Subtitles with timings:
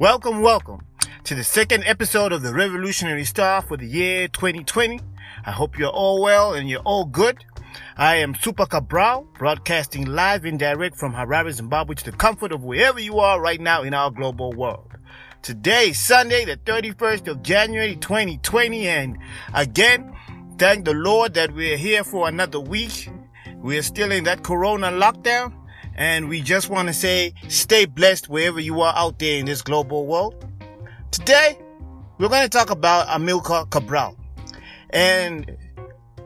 [0.00, 0.86] Welcome, welcome
[1.24, 5.00] to the second episode of the Revolutionary Star for the year 2020.
[5.44, 7.44] I hope you're all well and you're all good.
[7.96, 12.62] I am Super Cabral, broadcasting live and direct from Harare, Zimbabwe to the comfort of
[12.62, 14.92] wherever you are right now in our global world.
[15.42, 19.18] Today, Sunday, the 31st of January 2020, and
[19.52, 20.14] again,
[20.58, 23.10] thank the Lord that we're here for another week.
[23.56, 25.52] We're still in that corona lockdown,
[25.98, 29.60] and we just want to say stay blessed wherever you are out there in this
[29.60, 30.46] global world.
[31.10, 31.58] Today,
[32.18, 34.16] we're going to talk about Amilcar Cabral
[34.90, 35.56] and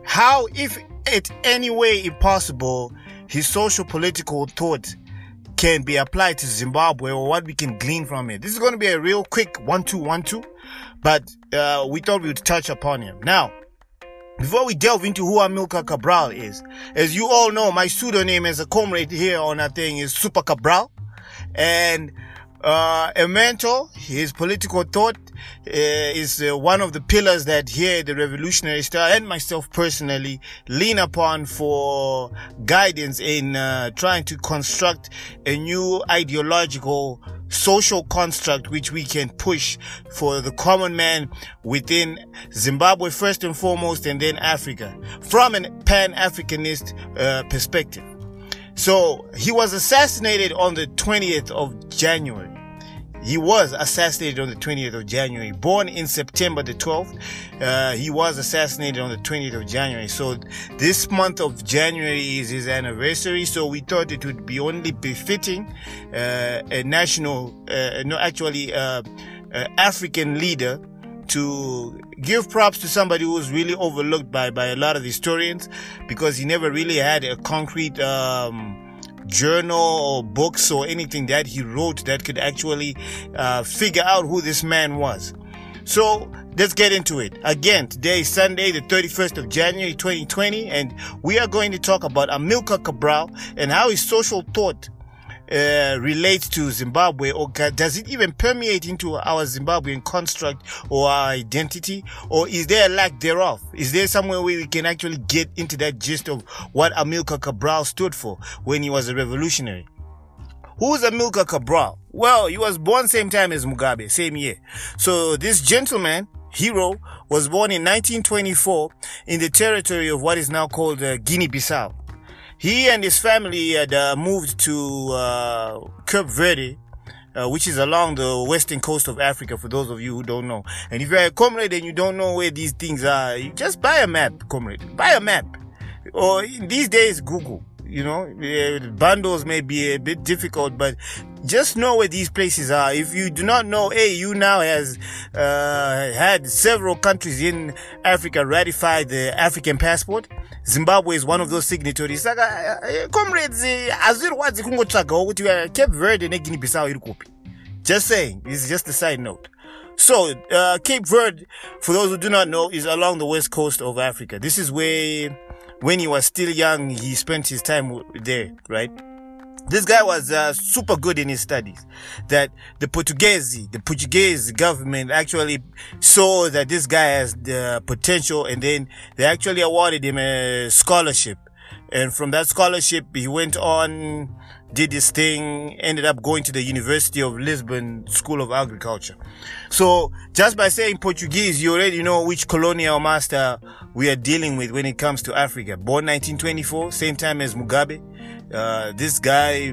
[0.05, 2.93] how, if it any way impossible,
[3.27, 4.95] his social political thought
[5.57, 8.43] can be applied to Zimbabwe or what we can glean from it.
[8.43, 10.43] This is going to be a real quick one two one two,
[11.01, 13.19] but uh, we thought we would touch upon him.
[13.23, 13.51] Now,
[14.39, 16.63] before we delve into who Amilcar Cabral is,
[16.95, 20.43] as you all know, my pseudonym as a comrade here on that thing is Super
[20.43, 20.91] Cabral,
[21.55, 22.13] and
[22.65, 25.17] uh, a mentor, his political thought
[25.67, 30.99] is uh, one of the pillars that here the Revolutionary Star and myself personally lean
[30.99, 32.31] upon for
[32.65, 35.11] guidance in uh, trying to construct
[35.47, 39.79] a new ideological social construct which we can push
[40.11, 41.31] for the common man
[41.63, 42.19] within
[42.53, 48.05] Zimbabwe first and foremost and then Africa from a pan-Africanist uh, perspective.
[48.75, 52.49] So he was assassinated on the 20th of January.
[53.23, 55.53] He was assassinated on the 20th of January.
[55.53, 57.21] Born in September the 12th,
[57.61, 60.09] uh, he was assassinated on the 20th of January.
[60.09, 60.37] So
[60.77, 63.45] this month of January is his anniversary.
[63.45, 65.73] So we thought it would be only befitting
[66.13, 69.03] uh, a national, uh, no, actually, uh,
[69.55, 70.81] uh, African leader
[71.29, 75.69] to give props to somebody who was really overlooked by by a lot of historians
[76.09, 77.99] because he never really had a concrete.
[78.01, 78.82] Um,
[79.33, 82.95] journal or books or anything that he wrote that could actually
[83.35, 85.35] uh, figure out who this man was.
[85.85, 87.39] So let's get into it.
[87.43, 92.05] Again, today is Sunday, the 31st of January 2020, and we are going to talk
[92.05, 94.89] about Amilcar Cabral and how his social thought
[95.53, 101.29] uh, relates to Zimbabwe, or does it even permeate into our Zimbabwean construct or our
[101.29, 103.63] identity, or is there a lack thereof?
[103.75, 106.43] Is there somewhere where we can actually get into that gist of
[106.73, 109.87] what Amilcar Cabral stood for when he was a revolutionary?
[110.79, 111.99] Who's Amilcar Cabral?
[112.11, 114.57] Well, he was born same time as Mugabe, same year.
[114.97, 116.95] So this gentleman, hero,
[117.29, 118.91] was born in 1924
[119.27, 122.02] in the territory of what is now called uh, Guinea-Bissau.
[122.63, 126.79] He and his family had uh, moved to uh, Cape Verde,
[127.35, 130.47] uh, which is along the western coast of Africa, for those of you who don't
[130.47, 130.63] know.
[130.89, 133.81] And if you're a comrade and you don't know where these things are, you just
[133.81, 134.97] buy a map, comrade.
[134.97, 135.45] Buy a map.
[136.13, 137.65] Or these days, Google.
[137.85, 140.95] You know, bundles may be a bit difficult, but
[141.45, 142.95] just know where these places are.
[142.95, 145.01] If you do not know, you now has
[145.35, 147.75] uh, had several countries in
[148.05, 150.29] Africa ratify the African passport.
[150.67, 152.23] Zimbabwe is one of those signatories.
[152.23, 155.43] Saka uh, comrades, hazvirwadzi kungotsvagawo kuti
[155.73, 157.27] Cape Verde neGuinea Bissau iri kupi.
[157.83, 159.49] Just saying, it's just a side note.
[159.97, 161.47] So, uh, Cape Verde,
[161.81, 164.39] for those who do not know, is along the west coast of Africa.
[164.39, 165.37] This is where
[165.81, 168.91] when he was still young, he spent his time there, right?
[169.69, 171.87] This guy was uh, super good in his studies.
[172.29, 175.63] That the Portuguese, the Portuguese government actually
[176.01, 181.39] saw that this guy has the potential and then they actually awarded him a scholarship.
[181.91, 184.35] And from that scholarship, he went on,
[184.73, 189.17] did his thing, ended up going to the University of Lisbon School of Agriculture.
[189.71, 193.59] So just by saying Portuguese, you already know which colonial master
[193.95, 195.77] we are dealing with when it comes to Africa.
[195.77, 198.01] Born 1924, same time as Mugabe.
[198.53, 199.73] Uh, this guy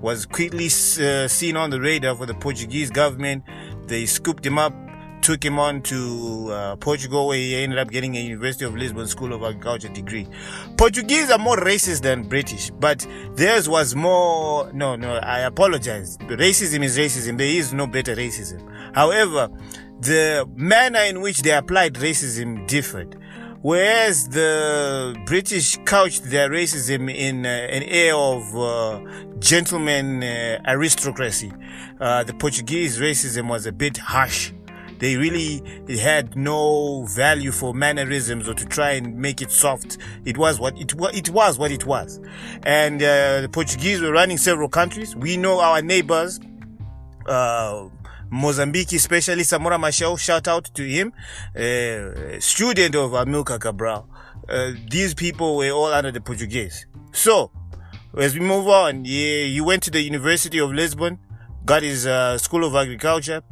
[0.00, 3.42] was quickly uh, seen on the radar for the Portuguese government.
[3.86, 4.72] They scooped him up
[5.22, 9.06] took him on to uh, Portugal where he ended up getting a University of Lisbon
[9.06, 10.26] School of Agriculture degree.
[10.76, 16.16] Portuguese are more racist than British, but theirs was more, no, no, I apologize.
[16.18, 17.38] Racism is racism.
[17.38, 18.62] There is no better racism.
[18.94, 19.48] However,
[20.00, 23.16] the manner in which they applied racism differed.
[23.62, 29.00] Whereas the British couched their racism in uh, an air of uh,
[29.40, 31.52] gentleman uh, aristocracy,
[31.98, 34.52] uh, the Portuguese racism was a bit harsh
[34.98, 35.62] they really
[35.98, 39.98] had no value for mannerisms or to try and make it soft.
[40.24, 41.16] It was what it was.
[41.16, 42.20] It was what it was.
[42.64, 45.14] And uh, the Portuguese were running several countries.
[45.16, 46.40] We know our neighbors.
[47.26, 47.88] Uh,
[48.30, 51.12] Mozambique, especially Samora Machel, shout out to him,
[51.54, 54.08] uh, student of Amilcar Cabral.
[54.48, 56.86] Uh, these people were all under the Portuguese.
[57.12, 57.50] So,
[58.18, 61.18] as we move on, yeah, he went to the University of Lisbon,
[61.64, 63.42] got his uh, School of Agriculture.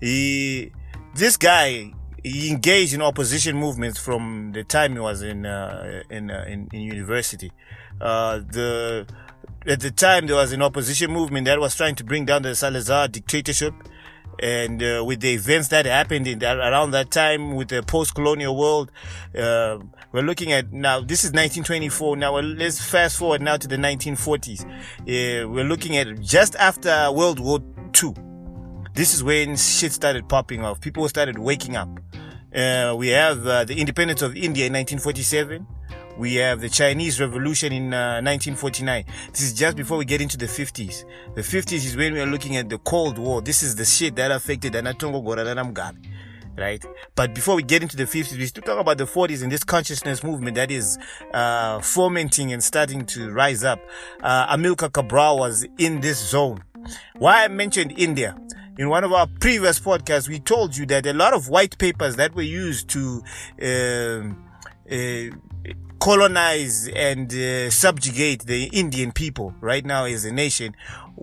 [0.00, 0.72] He,
[1.14, 1.92] this guy,
[2.22, 6.68] he engaged in opposition movements from the time he was in uh, in, uh, in,
[6.72, 7.52] in university.
[8.00, 9.06] Uh, the
[9.66, 12.54] at the time there was an opposition movement that was trying to bring down the
[12.54, 13.74] Salazar dictatorship.
[14.42, 18.56] And uh, with the events that happened in that, around that time with the post-colonial
[18.56, 18.90] world
[19.38, 19.78] uh,
[20.10, 24.64] we're looking at now this is 1924 now let's fast forward now to the 1940s
[24.64, 27.60] uh, we're looking at just after world war
[28.02, 28.31] ii
[28.94, 31.88] this is when shit started popping off people started waking up
[32.54, 35.66] uh, we have uh, the independence of india in 1947
[36.18, 39.04] we have the Chinese Revolution in uh, 1949.
[39.30, 41.04] This is just before we get into the 50s.
[41.34, 43.40] The 50s is when we are looking at the Cold War.
[43.40, 46.06] This is the shit that affected Anatongo Goralanam Mugabe.
[46.54, 46.84] Right?
[47.14, 49.64] But before we get into the 50s, we still talk about the 40s and this
[49.64, 50.98] consciousness movement that is
[51.32, 53.80] uh, fomenting and starting to rise up.
[54.22, 56.62] Uh, Amilcar Cabral was in this zone.
[57.16, 58.36] Why I mentioned India
[58.82, 62.16] in one of our previous podcasts, we told you that a lot of white papers
[62.16, 63.22] that were used to
[63.62, 64.44] um,
[64.90, 65.70] uh,
[66.00, 70.74] colonize and uh, subjugate the Indian people right now as a nation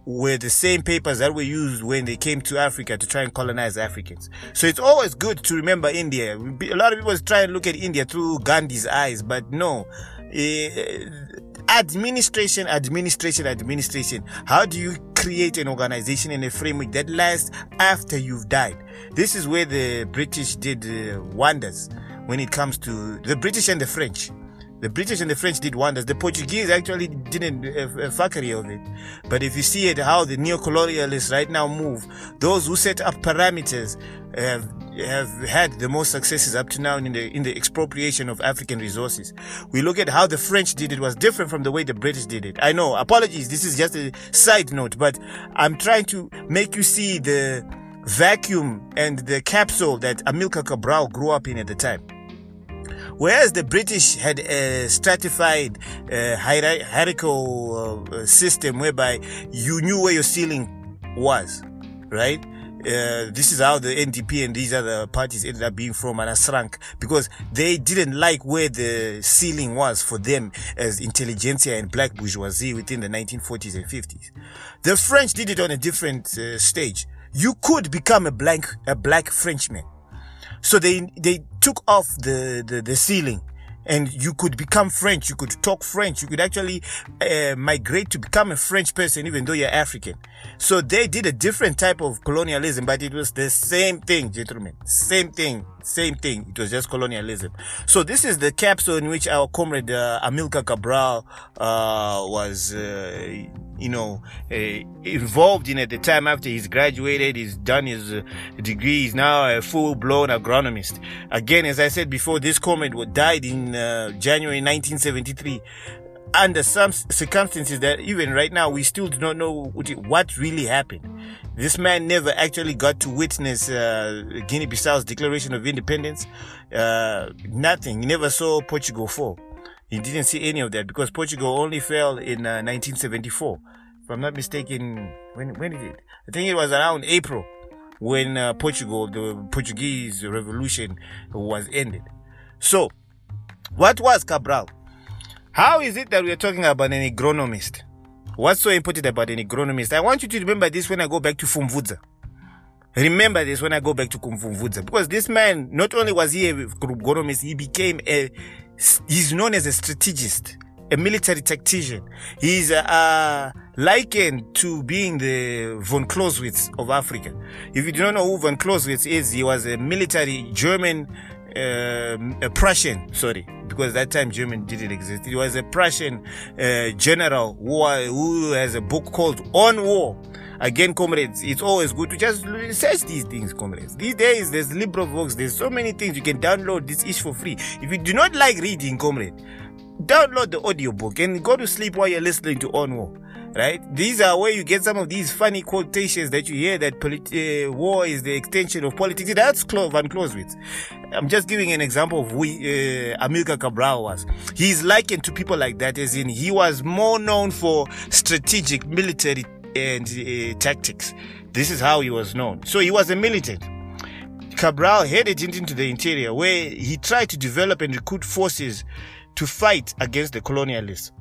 [0.06, 3.34] were the same papers that were used when they came to Africa to try and
[3.34, 4.30] colonize Africans.
[4.54, 6.38] So it's always good to remember India.
[6.38, 9.86] A lot of people try and look at India through Gandhi's eyes, but no.
[10.18, 14.24] Uh, administration, administration, administration.
[14.46, 18.78] How do you create an organization and a framework that lasts after you've died?
[19.12, 21.90] This is where the British did uh, wonders
[22.26, 24.32] when it comes to the British and the French.
[24.82, 26.06] The British and the French did wonders.
[26.06, 28.80] The Portuguese actually didn't uh, uh, fuckery of it.
[29.30, 32.08] But if you see it, how the neo-colonialists right now move,
[32.40, 33.98] those who set up parameters
[34.38, 38.42] have have had the most successes up to now in the in the expropriation of
[38.42, 39.34] African resources.
[39.72, 42.26] We look at how the French did it was different from the way the British
[42.26, 42.58] did it.
[42.62, 45.20] I know, apologies, this is just a side note, but
[45.56, 47.66] I'm trying to make you see the
[48.06, 52.02] vacuum and the capsule that Amilcar Cabral grew up in at the time.
[53.18, 55.78] Whereas the British had a stratified
[56.12, 59.20] uh, hierarchical uh, system whereby
[59.52, 61.62] you knew where your ceiling was,
[62.10, 62.44] right?
[62.80, 66.38] Uh, this is how the NDP and these other parties ended up being from and
[66.38, 72.14] shrunk because they didn't like where the ceiling was for them as intelligentsia and black
[72.16, 74.32] bourgeoisie within the 1940s and 50s.
[74.84, 77.06] The French did it on a different uh, stage.
[77.34, 79.84] You could become a black, a black Frenchman
[80.62, 83.42] so they, they took off the, the, the ceiling
[83.86, 85.30] and you could become French.
[85.30, 86.22] You could talk French.
[86.22, 86.84] You could actually
[87.22, 90.16] uh, migrate to become a French person, even though you're African.
[90.58, 94.76] So they did a different type of colonialism, but it was the same thing, gentlemen.
[94.86, 95.66] Same thing.
[95.84, 96.48] Same thing.
[96.50, 97.52] It was just colonialism.
[97.86, 101.26] So this is the capsule in which our comrade uh, Amilcar Cabral
[101.58, 103.46] uh, was, uh,
[103.78, 104.22] you know,
[104.52, 104.56] uh,
[105.04, 107.38] involved in at the time after he's graduated.
[107.38, 108.22] He's done his uh,
[108.62, 109.04] degree.
[109.04, 111.02] He's now a full-blown agronomist.
[111.32, 115.62] Again, as I said before, this comrade died in uh, January 1973
[116.34, 121.02] under some circumstances that even right now we still do not know what really happened.
[121.56, 126.26] This man never actually got to witness uh, Guinea-Bissau's declaration of independence.
[126.74, 128.02] Uh, nothing.
[128.02, 129.40] He never saw Portugal fall.
[129.90, 133.60] He didn't see any of that because Portugal only fell in uh, 1974.
[134.04, 136.00] If I'm not mistaken, when when did it?
[136.28, 137.44] I think it was around April
[138.00, 140.98] when uh, Portugal, the Portuguese Revolution,
[141.34, 142.04] was ended.
[142.60, 142.90] So,
[143.76, 144.70] what was Cabral?
[145.52, 147.82] How is it that we are talking about an agronomist?
[148.36, 149.94] What's so important about an agronomist?
[149.94, 151.98] I want you to remember this when I go back to Pfumvudza.
[152.96, 154.86] Remember this when I go back to Pfumvudza.
[154.86, 158.30] Because this man, not only was he a agronomist, he became a,
[159.08, 160.58] he's known as a strategist,
[160.92, 162.08] a military tactician.
[162.40, 167.34] He's uh, likened to being the von Clausewitz of Africa.
[167.74, 171.08] If you do not know who von Clausewitz is, he was a military German
[171.56, 175.26] uh, a Prussian, sorry, because that time German didn't exist.
[175.26, 176.26] It was a Prussian
[176.60, 180.18] uh, general who, who has a book called On War.
[180.62, 183.96] Again, comrades, it's always good to just search these things, comrades.
[183.96, 187.56] These days, there's LibriVox, there's so many things you can download this is for free.
[187.82, 189.36] If you do not like reading, comrade,
[190.04, 193.18] download the audiobook and go to sleep while you're listening to On War
[193.56, 193.82] right?
[193.96, 197.34] These are where you get some of these funny quotations that you hear that polit-
[197.34, 199.34] uh, war is the extension of politics.
[199.34, 200.56] That's Clo- Van Clausewitz.
[201.12, 204.26] I'm just giving an example of who uh, Amilcar Cabral was.
[204.56, 209.46] He's likened to people like that, as in he was more known for strategic military
[209.76, 211.14] and uh, tactics.
[211.54, 212.64] This is how he was known.
[212.66, 213.64] So he was a militant.
[214.56, 218.84] Cabral headed into the interior where he tried to develop and recruit forces
[219.36, 221.12] to fight against the colonialists.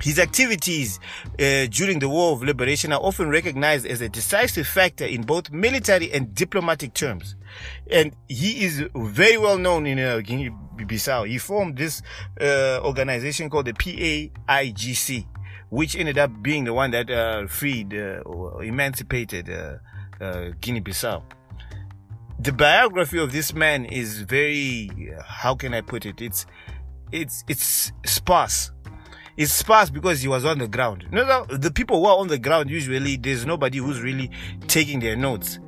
[0.00, 1.00] His activities
[1.40, 5.50] uh, during the War of Liberation are often recognized as a decisive factor in both
[5.50, 7.34] military and diplomatic terms.
[7.90, 11.26] And he is very well known in uh, Guinea-Bissau.
[11.26, 12.02] He formed this
[12.40, 15.26] uh, organization called the PAIGC,
[15.70, 21.22] which ended up being the one that uh, freed uh, or emancipated uh, Guinea-Bissau.
[22.38, 26.22] The biography of this man is very, how can I put it?
[26.22, 26.46] It's,
[27.10, 28.70] it's, it's sparse
[29.38, 31.06] it's sparse because he was on the ground.
[31.12, 34.30] You know, the people who are on the ground usually there's nobody who's really
[34.66, 35.58] taking their notes.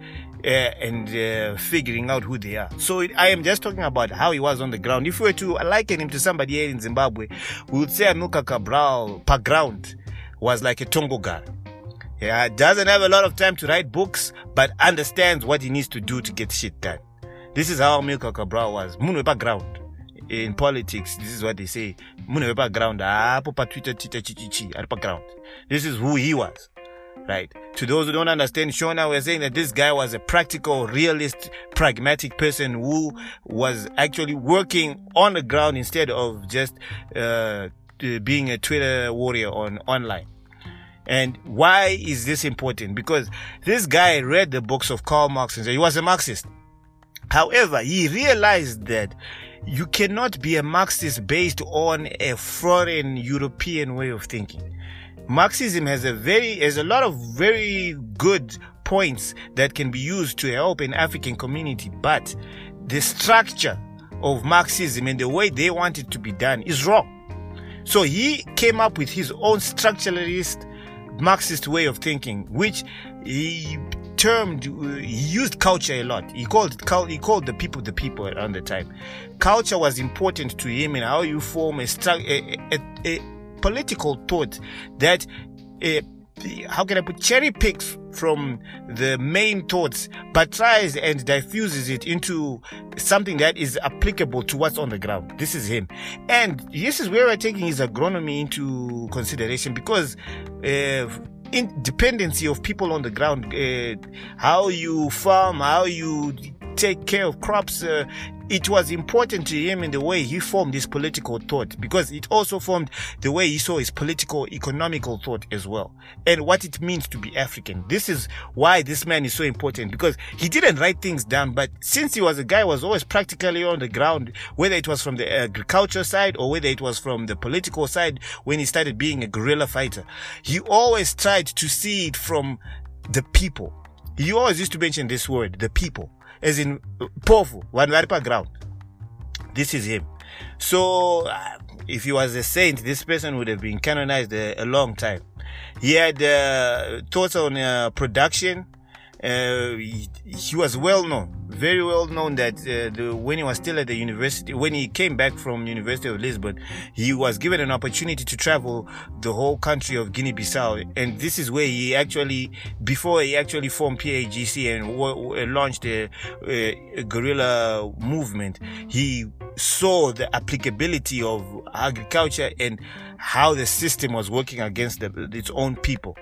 [0.42, 2.70] Uh, and uh, figuring out who they are.
[2.78, 5.06] So I am just talking about how he was on the ground.
[5.06, 7.28] If we were to liken him to somebody here in Zimbabwe,
[7.70, 9.96] we would say Amilcar Cabral, per ground,
[10.40, 11.42] was like a Tongo guy.
[12.22, 15.88] Yeah, doesn't have a lot of time to write books, but understands what he needs
[15.88, 17.00] to do to get shit done.
[17.54, 18.96] This is how Amilcar Cabral was.
[18.96, 19.79] Munhu ground
[20.30, 21.96] in politics this is what they say
[22.28, 25.24] munhu wepaground haapo patwitter twitter chichichi ari paground
[25.68, 26.70] this is who he was
[27.28, 30.86] right to those who don't understand shona we're saying that this guy was a practical
[30.86, 33.12] realist pragmatic person who
[33.44, 36.74] was actually working on the ground instead of just
[37.16, 37.68] uh,
[38.22, 40.26] being a twitter warrior on online
[41.06, 42.94] and why is this important?
[42.94, 43.28] Because
[43.64, 46.46] this guy read the books of Karl Marx and said he was a Marxist.
[47.32, 49.16] However, he realized that
[49.66, 54.62] you cannot be a Marxist based on a foreign European way of thinking.
[55.28, 60.38] Marxism has a very has a lot of very good points that can be used
[60.38, 62.34] to help an African community, but
[62.86, 63.78] the structure
[64.22, 67.16] of Marxism and the way they want it to be done is wrong.
[67.84, 70.66] So he came up with his own structuralist
[71.20, 72.82] Marxist way of thinking, which
[73.24, 73.78] he
[74.20, 76.76] termed uh, he used culture a lot he called
[77.08, 78.92] he called the people the people around the time
[79.38, 83.18] culture was important to him in how you form a, a, a, a
[83.62, 84.60] political thought
[84.98, 85.26] that
[85.82, 86.02] uh,
[86.68, 92.06] how can I put cherry picks from the main thoughts, but tries and diffuses it
[92.06, 92.60] into
[92.96, 95.34] something that is applicable to what's on the ground.
[95.38, 95.86] This is him,
[96.28, 100.16] and this is where we're taking his agronomy into consideration because.
[100.64, 101.08] Uh,
[101.52, 103.96] independency of people on the ground, uh,
[104.36, 106.34] how you farm, how you
[106.76, 107.82] take care of crops.
[107.82, 108.04] Uh,
[108.50, 112.26] it was important to him in the way he formed his political thought because it
[112.30, 112.90] also formed
[113.20, 115.94] the way he saw his political economical thought as well
[116.26, 117.84] and what it means to be African.
[117.88, 121.70] This is why this man is so important because he didn't write things down, but
[121.80, 125.14] since he was a guy was always practically on the ground, whether it was from
[125.14, 129.22] the agriculture side or whether it was from the political side when he started being
[129.22, 130.02] a guerrilla fighter,
[130.42, 132.58] he always tried to see it from
[133.12, 133.72] the people.
[134.18, 136.10] He always used to mention this word, the people
[136.42, 136.78] as in
[137.24, 138.48] pofu vanhu vari paground.
[139.54, 140.04] This is him.
[140.58, 144.64] So uh, if he was a saint this person would have been canonized a, a
[144.64, 145.22] long time.
[145.80, 148.66] He had uh, thoughts on uh, production
[149.22, 153.58] uh, he, he, was well known, very well known that uh, the, when he was
[153.58, 156.58] still at the university, when he came back from University of Lisbon,
[156.94, 158.88] he was given an opportunity to travel
[159.20, 162.50] the whole country of Guinea-Bissau, and this is where he actually,
[162.82, 166.08] before he actually formed PAIGC and w- w- launched a,
[166.46, 168.58] a, guerrilla movement,
[168.88, 172.80] he saw the applicability of agriculture and
[173.18, 176.16] how the system was working against the, its own people.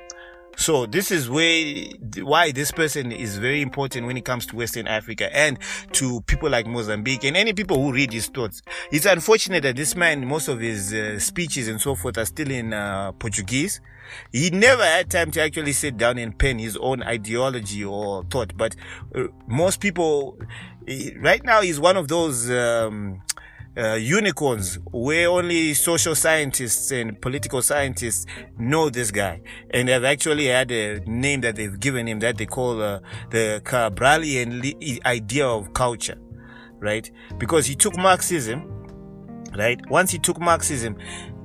[0.59, 1.87] So this is where
[2.17, 5.57] why this person is very important when it comes to Western Africa and
[5.93, 8.61] to people like Mozambique and any people who read his thoughts.
[8.91, 12.51] It's unfortunate that this man, most of his uh, speeches and so forth are still
[12.51, 13.81] in uh, Portuguese.
[14.33, 18.57] He never had time to actually sit down and pen his own ideology or thought.
[18.57, 18.75] But
[19.15, 20.39] uh, most people,
[21.21, 22.51] right now, he's one of those.
[22.51, 23.23] Um,
[23.79, 28.27] uh, unicorns where only social scientists and political scientists
[28.59, 29.41] know this guy.
[29.71, 33.63] And they've actually had a name that they've given him that they call uh, the
[33.65, 36.19] Cabralian idea of culture
[36.81, 37.11] right?
[37.39, 38.63] Because he took marxism
[39.57, 39.81] right?
[39.91, 40.97] Once he took marxism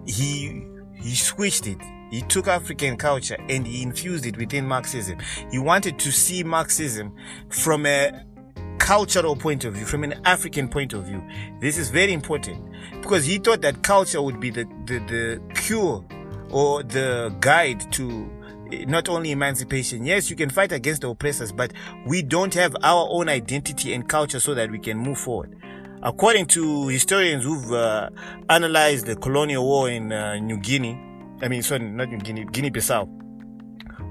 [0.06, 1.78] he he switched it.
[2.12, 5.18] He took African culture and he infused it within Marxism.
[5.52, 7.14] He wanted to see Marxism
[7.50, 8.24] from a
[8.78, 11.24] cultural point of view, from an African point of view.
[11.60, 12.70] This is very important
[13.02, 16.04] because he thought that culture would be the, the, the cure
[16.50, 18.30] or the guide to
[18.88, 20.06] not only emancipation.
[20.06, 21.74] Yes, you can fight against the oppressors, but
[22.06, 25.56] we don't have our own identity and culture so that we can move forward.
[26.02, 28.10] According to historians who've uh,
[28.50, 31.00] analyzed the colonial war in uh, New Guinea,
[31.42, 33.08] I mean, sorry, not New Guinea, Guinea-Bissau,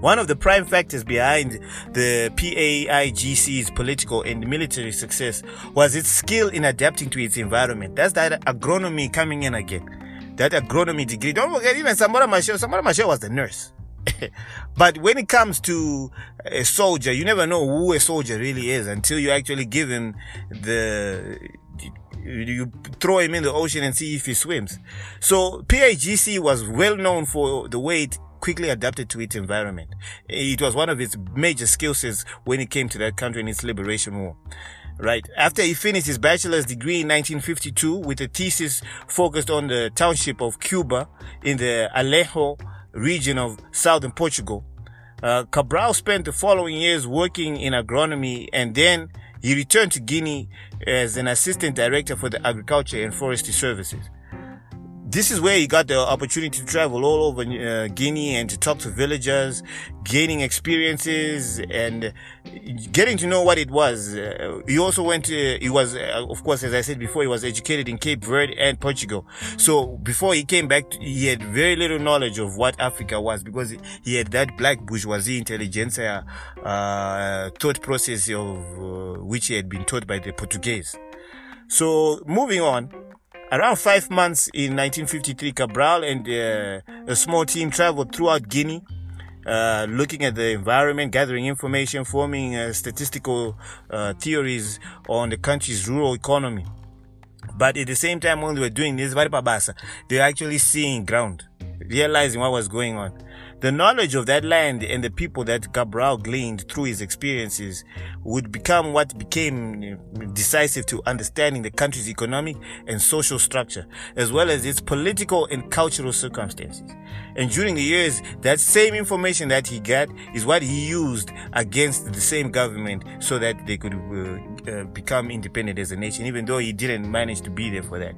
[0.03, 1.61] one of the prime factors behind
[1.93, 5.45] the PAIGC's political and military success
[5.75, 7.95] was its skill in adapting to its environment.
[7.95, 10.35] That's that agronomy coming in again.
[10.37, 11.33] that agronomy degree.
[11.33, 13.73] Don't forget, even Samora Machel, Samora Machel was the nurse.
[14.77, 16.11] but when it comes to
[16.47, 20.17] a soldier, you never know who a soldier really is until you actually give him
[20.51, 21.39] the
[22.25, 24.79] you throw him in the ocean and see if he swims.
[25.21, 29.89] So PAIGC was well known for the way it quickly adapted to its environment.
[30.29, 33.63] It was one of its major skills when it came to that country in its
[33.63, 34.37] liberation war.
[34.99, 35.27] Right.
[35.37, 40.43] After he finished his bachelor's degree in 1952 with a thesis focused on the township
[40.43, 41.09] of Cuba
[41.43, 42.61] in the Alentejo
[42.93, 44.65] region of southern Portugal,
[45.23, 49.09] uh, Cabral spent the following years working in agronomy and then
[49.41, 50.49] he returned to Guinea
[50.87, 54.11] as an assistant director for the agriculture and forestry services
[55.13, 58.59] this is where he got the opportunity to travel all over uh, Guinea and to
[58.59, 59.63] talk to villagers,
[60.05, 62.15] gaining experiences and
[62.93, 64.17] getting to know what it was.
[64.17, 67.29] Uh, he also went to, he was, uh, of course, as I said before, he
[67.29, 69.27] was educated in Cape Verde and Portugal.
[69.59, 73.77] So before he came back, he had very little knowledge of what Africa was because
[74.03, 76.25] he had that black bourgeoisie intelligentsia,
[76.65, 80.97] uh, thought process of uh, which he had been taught by the Portuguese.
[81.69, 82.91] So moving on,
[83.53, 88.83] Around five months in 1953, Cabral and uh, a small team traveled throughout Guinea,
[89.47, 93.59] uh, looking at the environment, gathering information, forming uh, statistical
[93.91, 96.65] uh, theories on the country's rural economy.
[97.55, 101.45] But at the same time, when they were doing this, they were actually seeing ground,
[101.91, 103.13] realizing what was going on.
[103.63, 107.85] The knowledge of that land and the people that Cabral gleaned through his experiences
[108.25, 110.01] would become what became
[110.33, 112.57] decisive to understanding the country's economic
[112.89, 116.83] and social structure, as well as its political and cultural circumstances.
[117.37, 122.13] And during the years, that same information that he got is what he used against
[122.13, 126.47] the same government so that they could uh, uh, become independent as a nation, even
[126.47, 128.17] though he didn't manage to be there for that.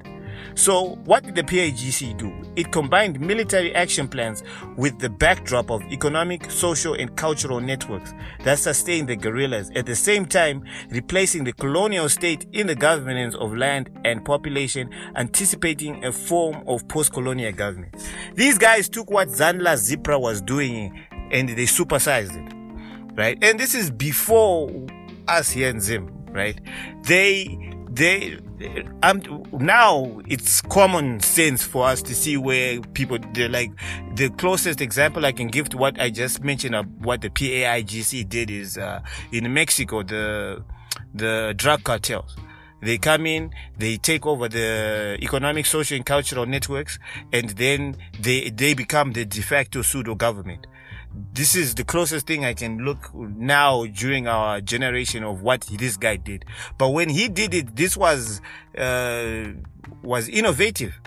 [0.55, 2.33] So, what did the PAIGC do?
[2.55, 4.43] It combined military action plans
[4.77, 9.95] with the backdrop of economic, social, and cultural networks that sustained the guerrillas, at the
[9.95, 16.11] same time replacing the colonial state in the governance of land and population, anticipating a
[16.11, 17.93] form of post colonial government.
[18.35, 20.99] These guys took what ZANLA ZIPRA was doing
[21.31, 23.37] and they supersized it, right?
[23.41, 24.71] And this is before
[25.27, 26.59] us here in Zim, right?
[27.03, 28.37] They they
[29.03, 29.21] um,
[29.53, 33.71] now it's common sense for us to see where people they're like
[34.15, 38.27] the closest example I can give to what I just mentioned of what the PAIGC
[38.27, 40.63] did is uh, in Mexico the
[41.13, 42.35] the drug cartels.
[42.81, 46.99] They come in, they take over the economic, social, and cultural networks,
[47.31, 50.67] and then they they become the de facto pseudo government
[51.33, 55.97] this is the closest thing I can look now during our generation of what this
[55.97, 56.45] guy did.
[56.77, 58.41] But when he did it, this was,
[58.77, 59.47] uh,
[60.01, 60.99] was innovative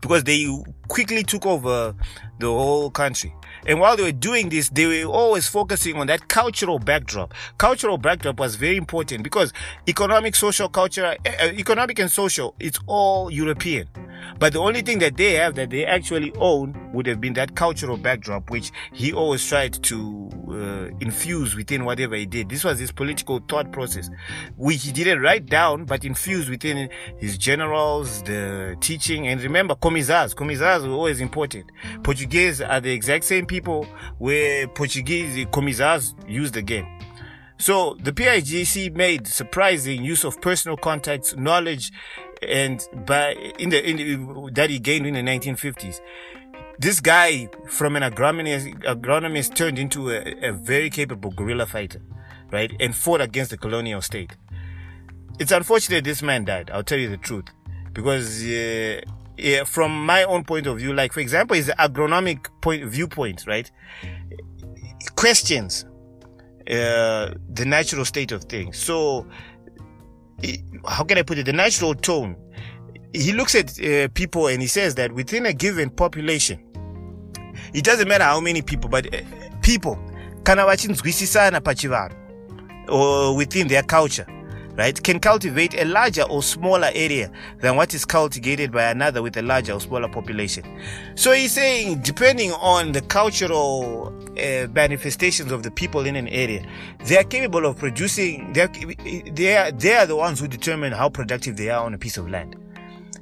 [0.00, 0.46] because they
[0.88, 1.94] quickly took over
[2.38, 3.34] the whole country.
[3.66, 7.34] And while they were doing this, they were always focusing on that cultural backdrop.
[7.58, 9.52] Cultural backdrop was very important because
[9.88, 13.88] economic, social, culture, uh, economic and social, it's all European.
[14.38, 17.54] But the only thing that they have that they actually own would have been that
[17.56, 22.48] cultural backdrop, which he always tried to uh, infuse within whatever he did.
[22.48, 24.10] This was his political thought process,
[24.56, 29.26] which he didn't write down, but infused within his generals, the teaching.
[29.28, 30.34] And remember, commissars.
[30.34, 31.70] Commissars were always important.
[32.02, 33.86] Portuguese are the exact same people
[34.18, 36.86] where Portuguese commissars used again.
[37.58, 41.90] So the PAIGC made surprising use of personal contacts, knowledge,
[42.46, 46.00] and by in the, in the that he gained in the 1950s.
[46.78, 52.02] This guy from an agronomist, agronomist turned into a, a very capable guerrilla fighter,
[52.52, 52.70] right?
[52.78, 54.36] And fought against the colonial state.
[55.38, 56.70] It's unfortunate this man died.
[56.70, 57.46] I'll tell you the truth,
[57.92, 59.00] because uh,
[59.38, 63.70] yeah, from my own point of view, like for example, his agronomic point viewpoint, right?
[65.14, 65.86] Questions
[66.68, 68.76] uh, the natural state of things.
[68.76, 69.26] So,
[70.86, 71.46] how can I put it?
[71.46, 72.36] The natural tone.
[73.12, 76.62] He looks at uh, people and he says that within a given population,
[77.72, 79.20] it doesn't matter how many people, but uh,
[79.62, 79.98] people,
[80.44, 82.14] kana vachinzwisisana pachivanhu
[82.88, 84.26] or within their culture
[84.76, 89.36] right, can cultivate a larger or smaller area than what is cultivated by another with
[89.36, 90.64] a larger or smaller population.
[91.14, 96.66] So he's saying, depending on the cultural uh, manifestations of the people in an area,
[97.04, 98.70] they are capable of producing, they are,
[99.32, 102.16] they are, they are the ones who determine how productive they are on a piece
[102.16, 102.56] of land.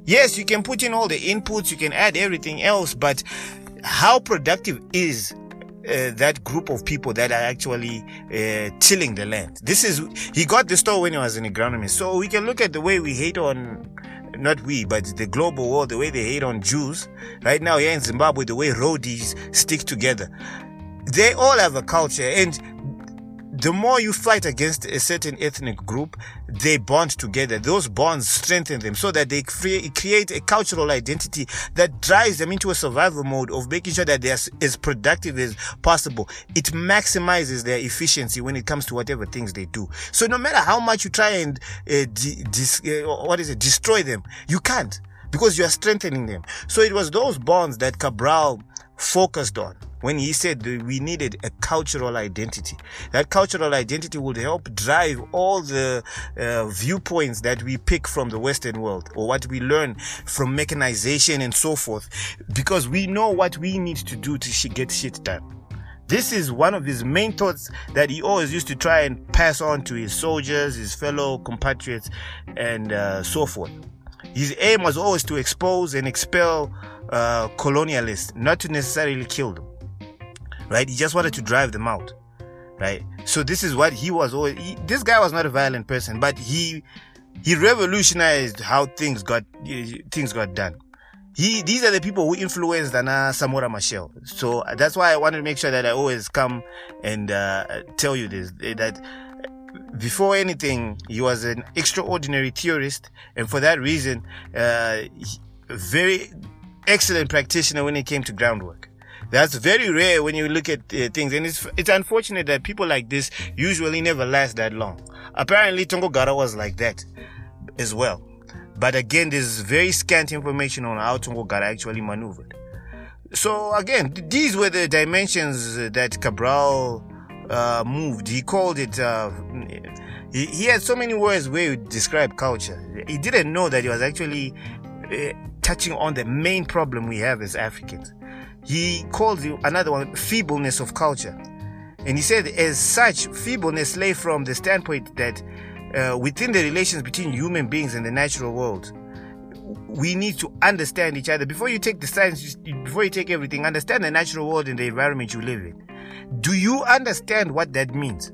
[0.06, 3.22] Yes, you can put in all the inputs, you can add everything else, but
[3.82, 5.34] how productive is
[5.88, 9.60] uh, that group of people that are actually uh, tilling the land.
[9.62, 10.00] This is
[10.34, 11.90] he got the store when he was an agronomist.
[11.90, 13.90] So we can look at the way we hate on
[14.38, 17.08] not we, but the global world, the way they hate on Jews.
[17.42, 20.28] Right now, here in Zimbabwe, the way roadies stick together.
[21.12, 22.58] They all have a culture and
[23.56, 26.16] the more you fight against a certain ethnic group,
[26.48, 27.58] they bond together.
[27.58, 32.70] Those bonds strengthen them so that they create a cultural identity that drives them into
[32.70, 36.28] a survival mode of making sure that they're as productive as possible.
[36.54, 39.88] It maximizes their efficiency when it comes to whatever things they do.
[40.10, 44.02] So no matter how much you try and uh, dis- uh, what is it, destroy
[44.02, 46.42] them, you can't because you are strengthening them.
[46.68, 48.62] So it was those bonds that Cabral
[48.96, 52.76] focused on when he said we needed a cultural identity.
[53.12, 56.02] That cultural identity would help drive all the
[56.36, 59.94] uh, viewpoints that we pick from the Western world or what we learn
[60.26, 62.10] from mechanization and so forth,
[62.52, 65.40] because we know what we need to do to get shit done.
[66.06, 69.62] This is one of his main thoughts that he always used to try and pass
[69.62, 72.10] on to his soldiers, his fellow compatriots,
[72.58, 73.72] and uh, so forth.
[74.34, 76.74] His aim was always to expose and expel
[77.08, 79.64] uh, colonialists, not to necessarily kill them
[80.68, 80.88] right?
[80.88, 82.12] He just wanted to drive them out,
[82.78, 83.02] right?
[83.24, 84.58] So this is what he was always.
[84.58, 86.82] He, this guy was not a violent person, but he
[87.42, 89.44] he revolutionized how things got
[90.10, 90.76] things got done.
[91.36, 94.10] He these are the people who influenced Anna Samora Machel.
[94.26, 96.62] So that's why I wanted to make sure that I always come
[97.02, 99.02] and uh, tell you this that
[99.98, 104.22] before anything, he was an extraordinary theorist, and for that reason,
[104.54, 105.02] uh,
[105.68, 106.30] very
[106.86, 108.88] excellent practitioner when it came to groundwork.
[109.34, 112.86] That's very rare when you look at uh, things, and it's it's unfortunate that people
[112.86, 115.02] like this usually never last that long.
[115.34, 117.04] Apparently, Tongogara was like that
[117.80, 118.22] as well.
[118.78, 122.54] But again, there's very scant information on how Tongogara actually maneuvered.
[123.32, 127.02] So again, these were the dimensions that Cabral
[127.50, 128.28] uh, moved.
[128.28, 129.00] He called it.
[129.00, 129.32] Uh,
[130.32, 132.78] he, he, had so many words where he described culture.
[133.08, 134.54] He didn't know that he was actually
[135.10, 138.14] uh, touching on the main problem we have as Africans.
[138.64, 141.36] He called you another one feebleness of culture.
[141.98, 145.42] And he said, as such, feebleness lay from the standpoint that
[145.94, 148.92] uh, within the relations between human beings and the natural world,
[149.88, 151.46] we need to understand each other.
[151.46, 154.86] Before you take the science, before you take everything, understand the natural world and the
[154.86, 156.40] environment you live in.
[156.40, 158.32] Do you understand what that means?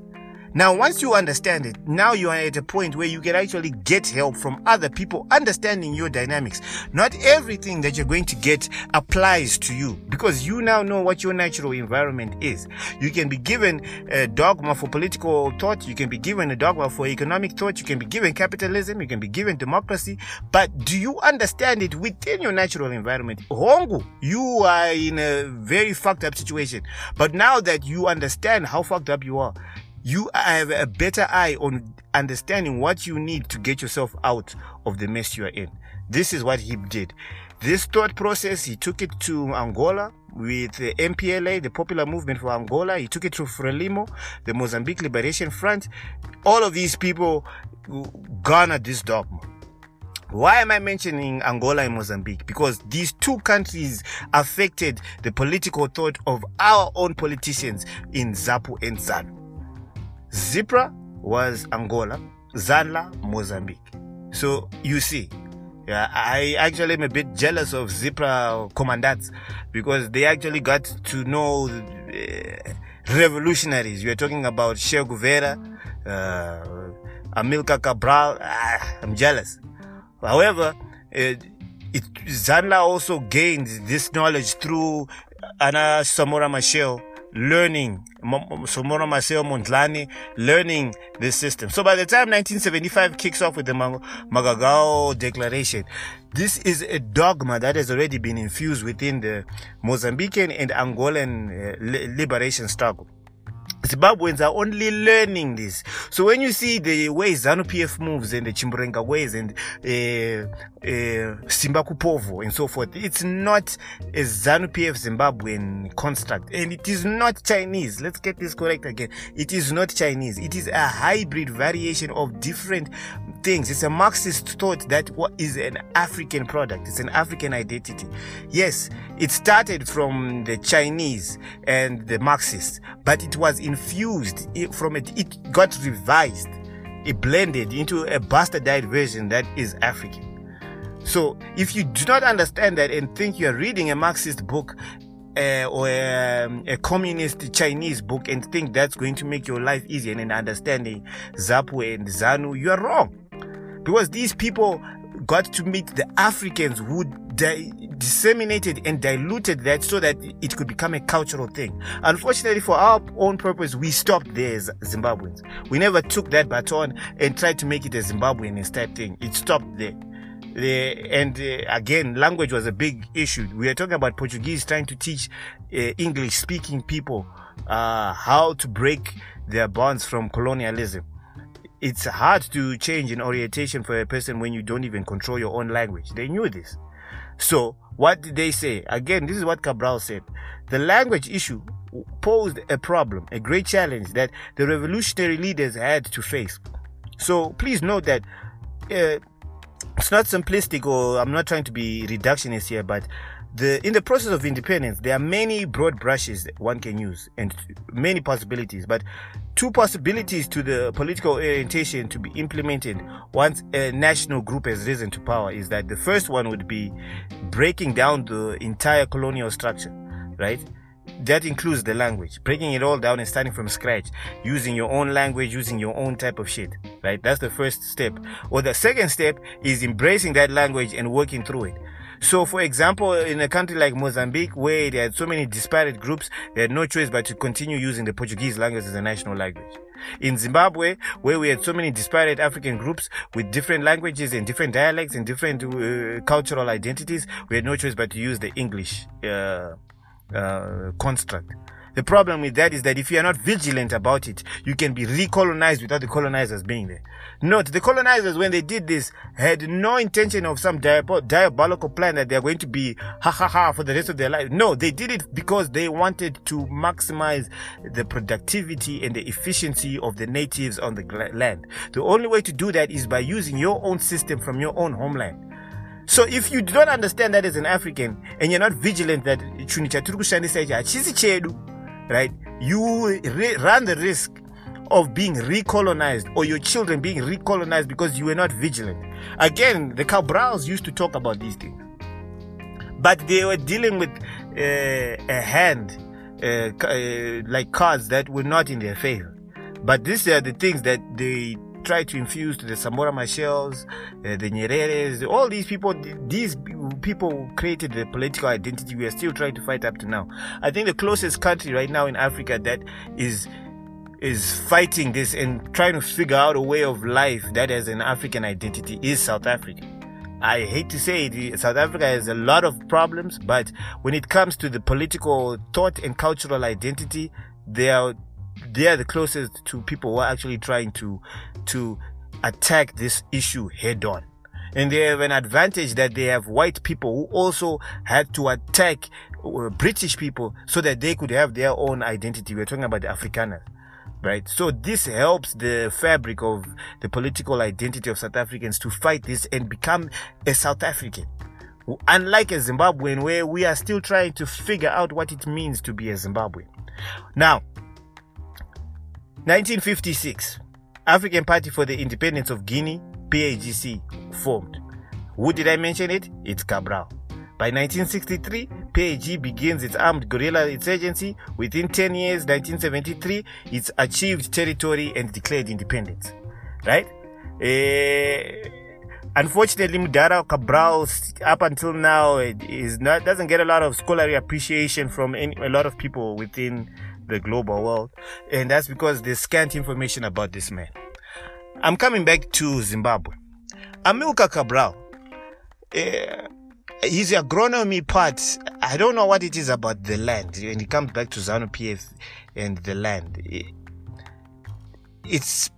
[0.53, 3.69] Now, once you understand it, now you are at a point where you can actually
[3.71, 6.59] get help from other people understanding your dynamics.
[6.91, 11.23] Not everything that you're going to get applies to you because you now know what
[11.23, 12.67] your natural environment is.
[12.99, 15.87] You can be given a dogma for political thought.
[15.87, 17.79] You can be given a dogma for economic thought.
[17.79, 18.99] You can be given capitalism.
[18.99, 20.17] You can be given democracy.
[20.51, 23.39] But do you understand it within your natural environment?
[23.49, 26.83] Hongu, you are in a very fucked up situation.
[27.15, 29.53] But now that you understand how fucked up you are,
[30.03, 34.97] you have a better eye on understanding what you need to get yourself out of
[34.97, 35.69] the mess you are in.
[36.09, 37.13] This is what he did.
[37.61, 42.51] This thought process, he took it to Angola with the MPLA, the Popular Movement for
[42.51, 42.97] Angola.
[42.97, 44.09] He took it to Frelimo,
[44.45, 45.87] the Mozambique Liberation Front.
[46.45, 47.45] All of these people
[48.41, 49.39] garnered this dogma.
[50.31, 52.45] Why am I mentioning Angola and Mozambique?
[52.45, 54.01] Because these two countries
[54.33, 59.40] affected the political thought of our own politicians in ZAPU and ZANU.
[60.31, 62.19] ZIPRA was Angola,
[62.55, 63.77] ZANLA, Mozambique.
[64.31, 65.29] So you see,
[65.87, 69.31] yeah, I actually am a bit jealous of ZIPRA commandants
[69.71, 72.73] because they actually got to know uh,
[73.13, 74.03] revolutionaries.
[74.03, 75.57] You're talking about Che Guevara,
[76.05, 76.63] uh,
[77.35, 78.37] Amilcar Cabral.
[78.41, 79.59] Ah, I'm jealous.
[80.21, 80.73] However,
[81.11, 81.43] it,
[81.93, 85.07] it, ZANLA also gained this knowledge through
[85.59, 87.01] Ana Samora Machel
[87.33, 91.69] learning Samora Machel Mondlane learning this system.
[91.69, 95.83] So by the time 1975 kicks off with the Mgagao Declaration,
[96.33, 99.43] this is a dogma that has already been infused within the
[99.83, 101.75] Mozambican and Angolan uh,
[102.17, 103.07] liberation struggle.
[103.83, 105.83] Zimbabweans are only learning this.
[106.09, 110.47] So when you see the way ZANU PF moves and the Chimurenga ways and uh,
[110.87, 113.75] uh, Simba Kupovo and so forth, it's not
[114.13, 118.01] a ZANU PF Zimbabwean construct and it is not Chinese.
[118.01, 119.09] Let's get this correct again.
[119.35, 120.37] It is not Chinese.
[120.37, 122.89] It is a hybrid variation of different
[123.43, 123.69] things.
[123.69, 126.87] It's a Marxist thought that what is an African product.
[126.87, 128.07] It's an African identity.
[128.49, 135.17] Yes, it started from the Chinese and the Marxists, but it was infused from it.
[135.17, 136.49] It got revised.
[137.05, 140.31] It blended into a bastardized version that is African.
[141.03, 144.75] So if you do not understand that and think you are reading a Marxist book
[145.37, 149.61] uh, or a, um, a, communist Chinese book and think that's going to make your
[149.61, 153.17] life easier and understanding ZAPU and ZANU, you are wrong.
[153.83, 154.81] Because these people
[155.25, 157.03] got to meet the Africans who
[157.35, 161.81] di- disseminated and diluted that so that it could become a cultural thing.
[162.03, 165.41] Unfortunately, for our own purpose, we stopped there as Zimbabweans.
[165.69, 169.17] We never took that baton and tried to make it a Zimbabwean instead thing.
[169.21, 169.93] It stopped there.
[170.53, 173.47] The, and uh, again, language was a big issue.
[173.55, 175.29] We are talking about Portuguese trying to teach
[175.73, 177.25] uh, English speaking people
[177.67, 179.13] uh, how to break
[179.47, 181.05] their bonds from colonialism.
[181.81, 185.59] It's hard to change an orientation for a person when you don't even control your
[185.59, 186.11] own language.
[186.11, 186.77] They knew this.
[187.39, 188.83] So, what did they say?
[188.87, 190.21] Again, this is what Cabral said.
[190.69, 191.61] The language issue
[192.21, 196.59] posed a problem, a great challenge that the revolutionary leaders had to face.
[197.17, 198.21] So, please note that
[198.91, 199.17] uh,
[199.97, 203.07] it's not simplistic or I'm not trying to be reductionist here, but
[203.55, 207.53] the in the process of independence there are many broad brushes one can use and
[207.91, 209.03] many possibilities but
[209.55, 213.01] two possibilities to the political orientation to be implemented
[213.33, 216.93] once a national group has risen to power is that the first one would be
[217.49, 219.91] breaking down the entire colonial structure
[220.37, 220.59] right?
[221.25, 224.07] That includes the language breaking it all down and starting from scratch
[224.43, 226.71] using your own language using your own type of shit
[227.03, 227.21] right?
[227.21, 228.17] That's the first step.
[228.49, 231.75] Or the second step is embracing that language and working through it
[232.21, 236.29] so, for example, in a country like Mozambique, where they had so many disparate groups,
[236.55, 239.73] they had no choice but to continue using the Portuguese language as a national language.
[240.19, 244.73] In Zimbabwe, where we had so many disparate African groups with different languages and different
[244.73, 249.07] dialects and different uh, cultural identities, we had no choice but to use the English
[249.23, 249.73] uh,
[250.33, 251.51] uh, construct.
[251.93, 254.93] The problem with that is that if you are not vigilant about it, you can
[254.93, 257.03] be recolonized without the colonizers being there.
[257.41, 262.29] Note, the colonizers, when they did this, had no intention of some diabolical plan that
[262.29, 264.49] they're going to be ha ha ha for the rest of their life.
[264.51, 267.49] No, they did it because they wanted to maximize
[267.93, 271.67] the productivity and the efficiency of the natives on the land.
[271.91, 274.93] The only way to do that is by using your own system from your own
[274.93, 275.53] homeland.
[276.05, 279.39] So if you don't understand that as an African and you're not vigilant that
[282.11, 282.31] right?
[282.59, 284.31] You re- run the risk
[284.91, 289.03] of being recolonized or your children being recolonized because you were not vigilant.
[289.39, 291.81] Again, the Cabrals used to talk about these things,
[292.99, 294.09] but they were dealing with
[294.57, 295.97] uh, a hand,
[296.43, 299.33] uh, uh, like cards that were not in their favor.
[299.83, 303.85] But these are the things that they try to infuse to the Samora Machels,
[304.25, 305.93] uh, the Nyereres, all these people,
[306.27, 306.55] these
[307.01, 310.27] people created the political identity we are still trying to fight up to now.
[310.61, 312.81] I think the closest country right now in Africa that
[313.17, 313.47] is
[314.21, 318.01] is fighting this and trying to figure out a way of life that has an
[318.01, 319.81] African identity is South Africa.
[320.43, 324.29] I hate to say it, South Africa has a lot of problems, but when it
[324.29, 327.31] comes to the political thought and cultural identity,
[327.67, 328.15] they are
[328.71, 331.21] they are the closest to people who are actually trying to
[331.67, 331.97] to
[332.43, 334.23] attack this issue head on.
[334.73, 339.09] And they have an advantage that they have white people who also had to attack
[339.43, 342.55] uh, British people so that they could have their own identity.
[342.55, 343.63] We're talking about the Afrikaners
[344.23, 344.47] right?
[344.47, 346.65] So this helps the fabric of
[347.01, 350.09] the political identity of South Africans to fight this and become
[350.45, 351.25] a South African.
[352.07, 355.93] Unlike a Zimbabwean where we are still trying to figure out what it means to
[355.93, 356.67] be a Zimbabwean.
[357.35, 357.63] Now,
[359.45, 360.59] 1956,
[361.07, 363.99] African Party for the Independence of Guinea, PAGC,
[364.35, 364.77] formed.
[365.35, 366.29] Who did I mention it?
[366.45, 367.09] It's Cabral.
[367.57, 371.35] By 1963, PAG begins its armed guerrilla insurgency.
[371.57, 376.33] Within 10 years, 1973, it's achieved territory and declared independence.
[376.85, 377.07] Right?
[377.59, 378.69] Uh,
[379.35, 381.07] unfortunately, Mudara Cabral,
[381.43, 385.69] up until now, is not doesn't get a lot of scholarly appreciation from any, a
[385.69, 386.91] lot of people within
[387.31, 388.11] the global world,
[388.51, 390.89] and that's because there's scant information about this man.
[391.81, 393.35] I'm coming back to Zimbabwe.
[394.05, 394.95] Amilcar Cabral,
[395.95, 396.47] uh,
[397.03, 398.39] his agronomy part,
[398.81, 400.57] I don't know what it is about the land.
[400.61, 402.13] When he comes back to ZANU PF
[402.55, 403.41] and the land,
[405.25, 405.69] it's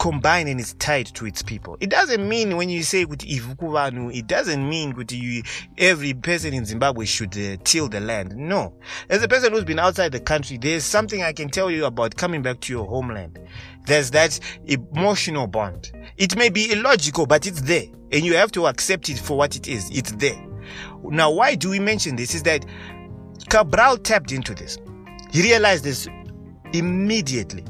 [0.00, 1.76] combined and it's tied to its people.
[1.78, 5.42] It doesn't mean when you say Ivukuvanu, it doesn't mean with you,
[5.76, 8.34] every person in Zimbabwe should uh, till the land.
[8.34, 8.72] No.
[9.10, 12.16] As a person who's been outside the country, there's something I can tell you about
[12.16, 13.38] coming back to your homeland.
[13.84, 15.92] There's that emotional bond.
[16.16, 17.84] It may be illogical, but it's there.
[18.10, 19.90] And you have to accept it for what it is.
[19.90, 20.42] It's there.
[21.04, 22.34] Now, why do we mention this?
[22.34, 22.64] Is that
[23.50, 24.78] Cabral tapped into this.
[25.30, 26.08] He realized this
[26.72, 27.64] immediately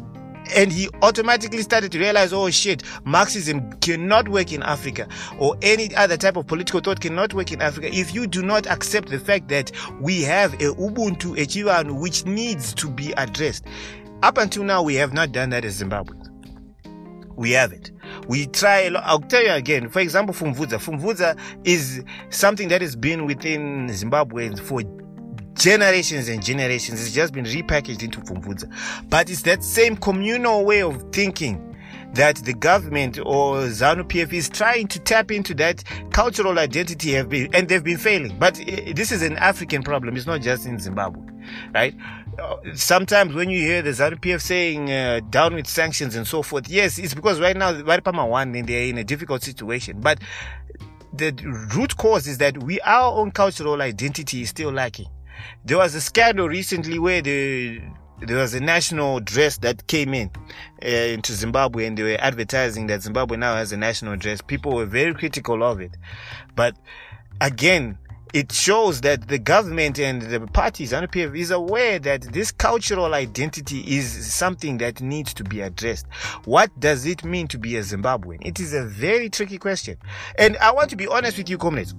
[0.54, 5.08] and he automatically started to realize oh shit marxism cannot work in africa
[5.38, 8.66] or any other type of political thought cannot work in africa if you do not
[8.66, 13.64] accept the fact that we have a ubuntu a chivanhu which needs to be addressed
[14.22, 16.16] up until now we have not done that in zimbabwe
[17.36, 17.90] we have it
[18.28, 19.04] We try, a lot.
[19.06, 20.78] I'll tell you again, for example, Pfumvudza.
[20.78, 24.82] Pfumvudza is something that has been within Zimbabwe for
[25.54, 27.00] generations and generations.
[27.00, 28.72] It's just been repackaged into Pfumvudza.
[29.08, 31.66] But it's that same communal way of thinking
[32.14, 37.28] that the government or ZANU PF is trying to tap into that cultural identity have
[37.28, 38.36] been, and they've been failing.
[38.38, 40.16] But uh, this is an African problem.
[40.16, 41.22] It's not just in Zimbabwe,
[41.72, 41.94] right?
[42.38, 46.42] Uh, sometimes when you hear the ZANU PF saying uh, down with sanctions and so
[46.42, 50.00] forth, yes, it's because right now, Varipama one, and they're in a difficult situation.
[50.00, 50.18] But
[51.12, 51.32] the
[51.74, 55.06] root cause is that we, our own cultural identity is still lacking.
[55.64, 57.80] There was a scandal recently where the
[58.22, 60.30] there was a national dress that came in
[60.84, 64.42] uh, into Zimbabwe and they were advertising that Zimbabwe now has a national dress.
[64.42, 65.96] People were very critical of it.
[66.54, 66.76] But
[67.40, 67.96] again,
[68.32, 73.80] it shows that the government and the parties, NPF, is aware that this cultural identity
[73.80, 76.06] is something that needs to be addressed.
[76.44, 78.38] What does it mean to be a Zimbabwean?
[78.42, 79.96] It is a very tricky question.
[80.38, 81.94] And I want to be honest with you, comrades.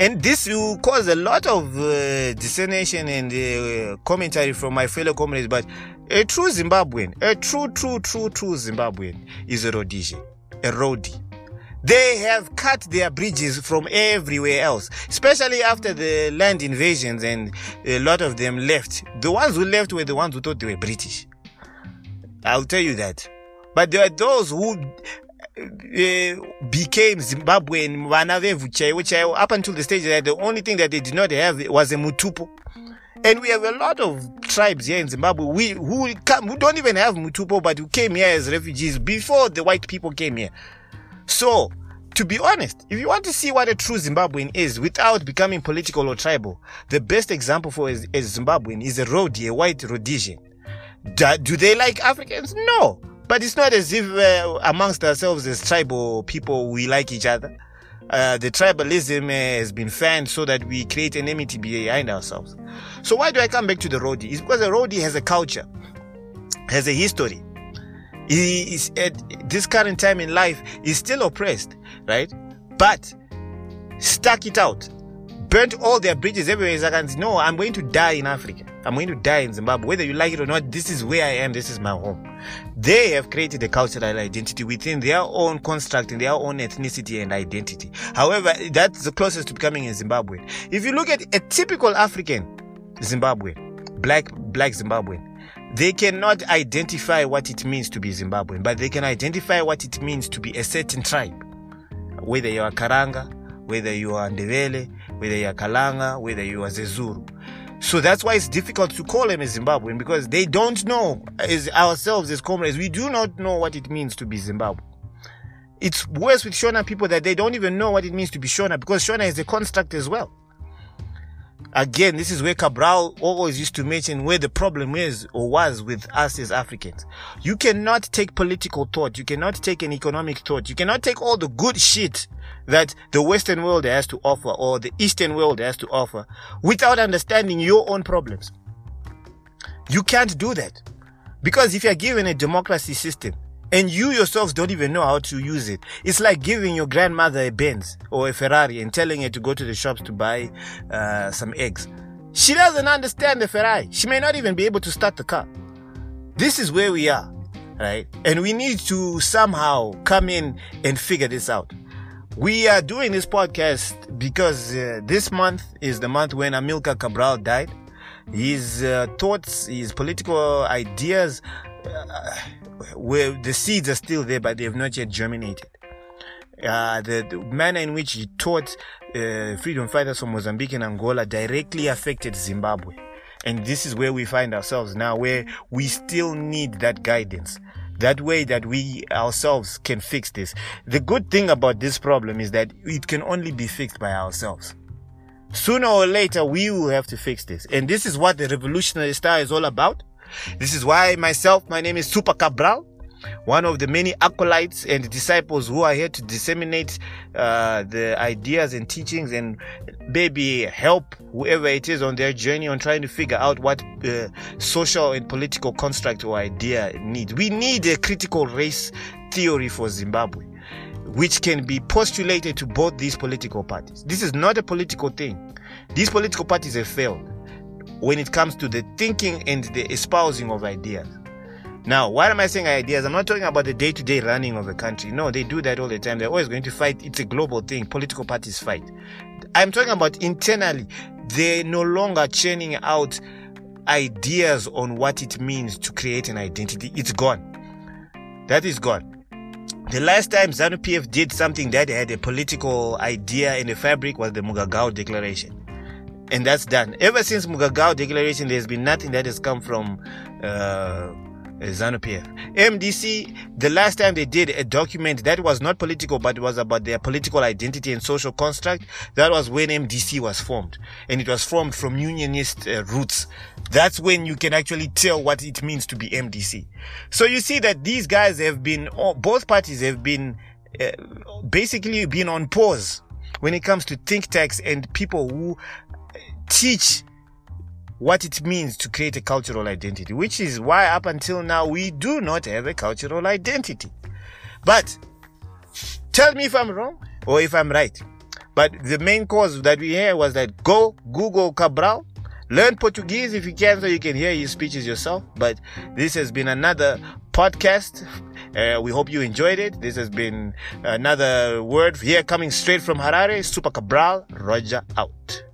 [0.00, 5.12] And this will cause a lot of uh, dissemination and uh, commentary from my fellow
[5.12, 5.46] comrades.
[5.46, 5.66] But
[6.10, 10.20] a true Zimbabwean, a true, true, true, true Zimbabwean is a Rhodesian,
[10.64, 11.12] a Rhodie.
[11.84, 17.98] They have cut their bridges from everywhere else, especially after the land invasions and a
[17.98, 19.04] lot of them left.
[19.20, 21.26] The ones who left were the ones who thought they were British.
[22.42, 23.28] I'll tell you that.
[23.74, 24.82] But there are those who
[25.60, 30.76] uh, became Zimbabwean vana vevhu chaivo chaivo up until the stage that the only thing
[30.76, 32.48] that they did not have was a mutupo.
[33.22, 36.78] And we have a lot of tribes here in Zimbabwe we, who, come, who don't
[36.78, 40.48] even have mutupo, but who came here as refugees before the white people came here.
[41.26, 41.70] So,
[42.14, 45.60] to be honest, if you want to see what a true Zimbabwean is without becoming
[45.60, 50.38] political or tribal, the best example for a, Zimbabwean is a Rhodie, a white Rhodesian.
[51.14, 52.54] Do they like Africans?
[52.54, 53.00] No.
[53.30, 57.56] But it's not as if uh, amongst ourselves as tribal people we like each other.
[58.10, 62.56] Uh, the tribalism uh, has been fanned so that we create an enmity behind ourselves.
[63.02, 64.32] So why do I come back to the Rhodie?
[64.32, 65.64] It's because the Rhodie has a culture,
[66.70, 67.40] has a history.
[68.26, 71.76] He is at this current time in life is still oppressed,
[72.08, 72.32] right?
[72.78, 73.14] But
[74.00, 74.88] stuck it out,
[75.50, 76.72] burnt all their bridges everywhere.
[76.72, 78.64] He's like, no, I'm going to die in Africa.
[78.84, 79.86] I'm going to die in Zimbabwe.
[79.86, 81.52] Whether you like it or not, this is where I am.
[81.52, 82.26] This is my home.
[82.76, 87.32] They have created a cultural identity within their own construct, in their own ethnicity and
[87.32, 87.90] identity.
[88.14, 90.48] However, that's the closest to becoming a Zimbabwean.
[90.70, 92.46] If you look at a typical African
[93.00, 95.26] Zimbabwean, black, black Zimbabwean,
[95.74, 100.00] they cannot identify what it means to be Zimbabwean, but they can identify what it
[100.00, 101.44] means to be a certain tribe.
[102.20, 103.32] Whether you are Karanga,
[103.66, 107.28] whether you are Ndebele, whether you are Kalanga, whether you are Zezuru.
[107.84, 111.68] So that's why it's difficult to call them a Zimbabwean because they don't know, as
[111.70, 114.82] ourselves as comrades, we do not know what it means to be Zimbabwe.
[115.82, 118.48] It's worse with Shona people that they don't even know what it means to be
[118.48, 120.32] Shona because Shona is a construct as well.
[121.72, 125.82] Again, this is where Cabral always used to mention where the problem is or was
[125.82, 127.06] with us as Africans.
[127.42, 129.16] You cannot take political thought.
[129.16, 130.68] You cannot take an economic thought.
[130.68, 132.26] You cannot take all the good shit
[132.66, 136.26] that the Western world has to offer or the Eastern world has to offer
[136.62, 138.50] without understanding your own problems.
[139.88, 140.82] You can't do that.
[141.42, 143.34] Because if you're given a democracy system
[143.72, 147.40] and you yourselves don't even know how to use it, it's like giving your grandmother
[147.40, 150.50] a Benz or a Ferrari and telling her to go to the shops to buy
[150.90, 151.88] uh, some eggs.
[152.32, 153.88] She doesn't understand the Ferrari.
[153.90, 155.48] She may not even be able to start the car.
[156.36, 157.32] This is where we are,
[157.78, 158.06] right?
[158.24, 161.72] And we need to somehow come in and figure this out.
[162.36, 167.36] We are doing this podcast because uh, this month is the month when Amilcar Cabral
[167.36, 167.70] died.
[168.32, 171.42] His uh, thoughts, his political ideas,
[171.86, 172.30] uh,
[172.94, 175.66] where the seeds are still there, but they have not yet germinated.
[176.62, 178.76] Uh, the, the, manner in which he taught
[179.14, 182.94] uh, freedom fighters from Mozambique and Angola directly affected Zimbabwe.
[183.46, 187.58] And this is where we find ourselves now, where we still need that guidance
[188.00, 190.54] that way that we ourselves can fix this.
[190.86, 194.74] The good thing about this problem is that it can only be fixed by ourselves.
[195.52, 197.66] Sooner or later, we will have to fix this.
[197.70, 200.02] And this is what the revolutionary star is all about.
[200.58, 202.86] This is why myself, my name is Super Cabral
[203.44, 206.98] one of the many acolytes and disciples who are here to disseminate
[207.34, 209.58] uh, the ideas and teachings and
[210.08, 214.28] maybe help whoever it is on their journey on trying to figure out what uh,
[214.58, 217.34] social and political construct or idea needs.
[217.34, 218.92] We need a critical race
[219.32, 220.46] theory for Zimbabwe.
[221.14, 224.04] Which can be postulated to both these political parties.
[224.04, 225.58] This is not a political thing.
[225.96, 227.28] These political parties have failed
[228.00, 231.06] when it comes to the thinking and the espousing of ideas
[231.86, 233.06] Now, why am I saying ideas?
[233.06, 235.10] I'm not talking about the day to day running of the country.
[235.10, 236.18] No, they do that all the time.
[236.18, 237.04] They're always going to fight.
[237.04, 237.86] It's a global thing.
[237.86, 238.82] Political parties fight.
[239.54, 240.86] I'm talking about internally.
[241.28, 243.18] They're no longer churning out
[243.88, 246.92] ideas on what it means to create an identity.
[246.94, 247.40] It's gone.
[248.48, 249.24] That is gone.
[249.90, 254.18] The last time ZANU PF did something that had a political idea in the fabric
[254.18, 255.59] was the Mgagao Declaration.
[256.30, 256.96] And that's done.
[257.00, 260.00] Ever since Mgagao Declaration, there's been nothing that has come from
[260.42, 261.12] uh,
[261.60, 262.54] ZANU PF.
[262.54, 266.84] MDC, the last time they did a document that was not political, but was about
[266.84, 270.78] their political identity and social construct, that was when MDC was formed.
[271.08, 273.26] And it was formed from unionist uh, roots.
[273.70, 276.66] That's when you can actually tell what it means to be MDC.
[277.10, 280.38] So you see that these guys have been, both parties have been
[280.80, 280.92] uh,
[281.48, 283.02] basically been on pause
[283.40, 285.56] when it comes to think tanks and people who
[286.50, 287.02] teach
[287.98, 291.90] what it means to create a cultural identity, which is why up until now we
[291.90, 293.90] do not have a cultural identity.
[294.64, 294.98] But
[296.12, 297.98] tell me if I'm wrong or if I'm right.
[298.54, 302.04] But the main cause that we hear was that go Google Cabral,
[302.50, 305.22] learn Portuguese if you can so you can hear his speeches yourself.
[305.36, 305.60] But
[305.94, 306.98] this has been another
[307.32, 308.06] podcast.
[308.56, 309.80] Uh, we hope you enjoyed it.
[309.80, 313.44] This has been another word here coming straight from Harare.
[313.44, 315.44] Super Cabral, Roger out.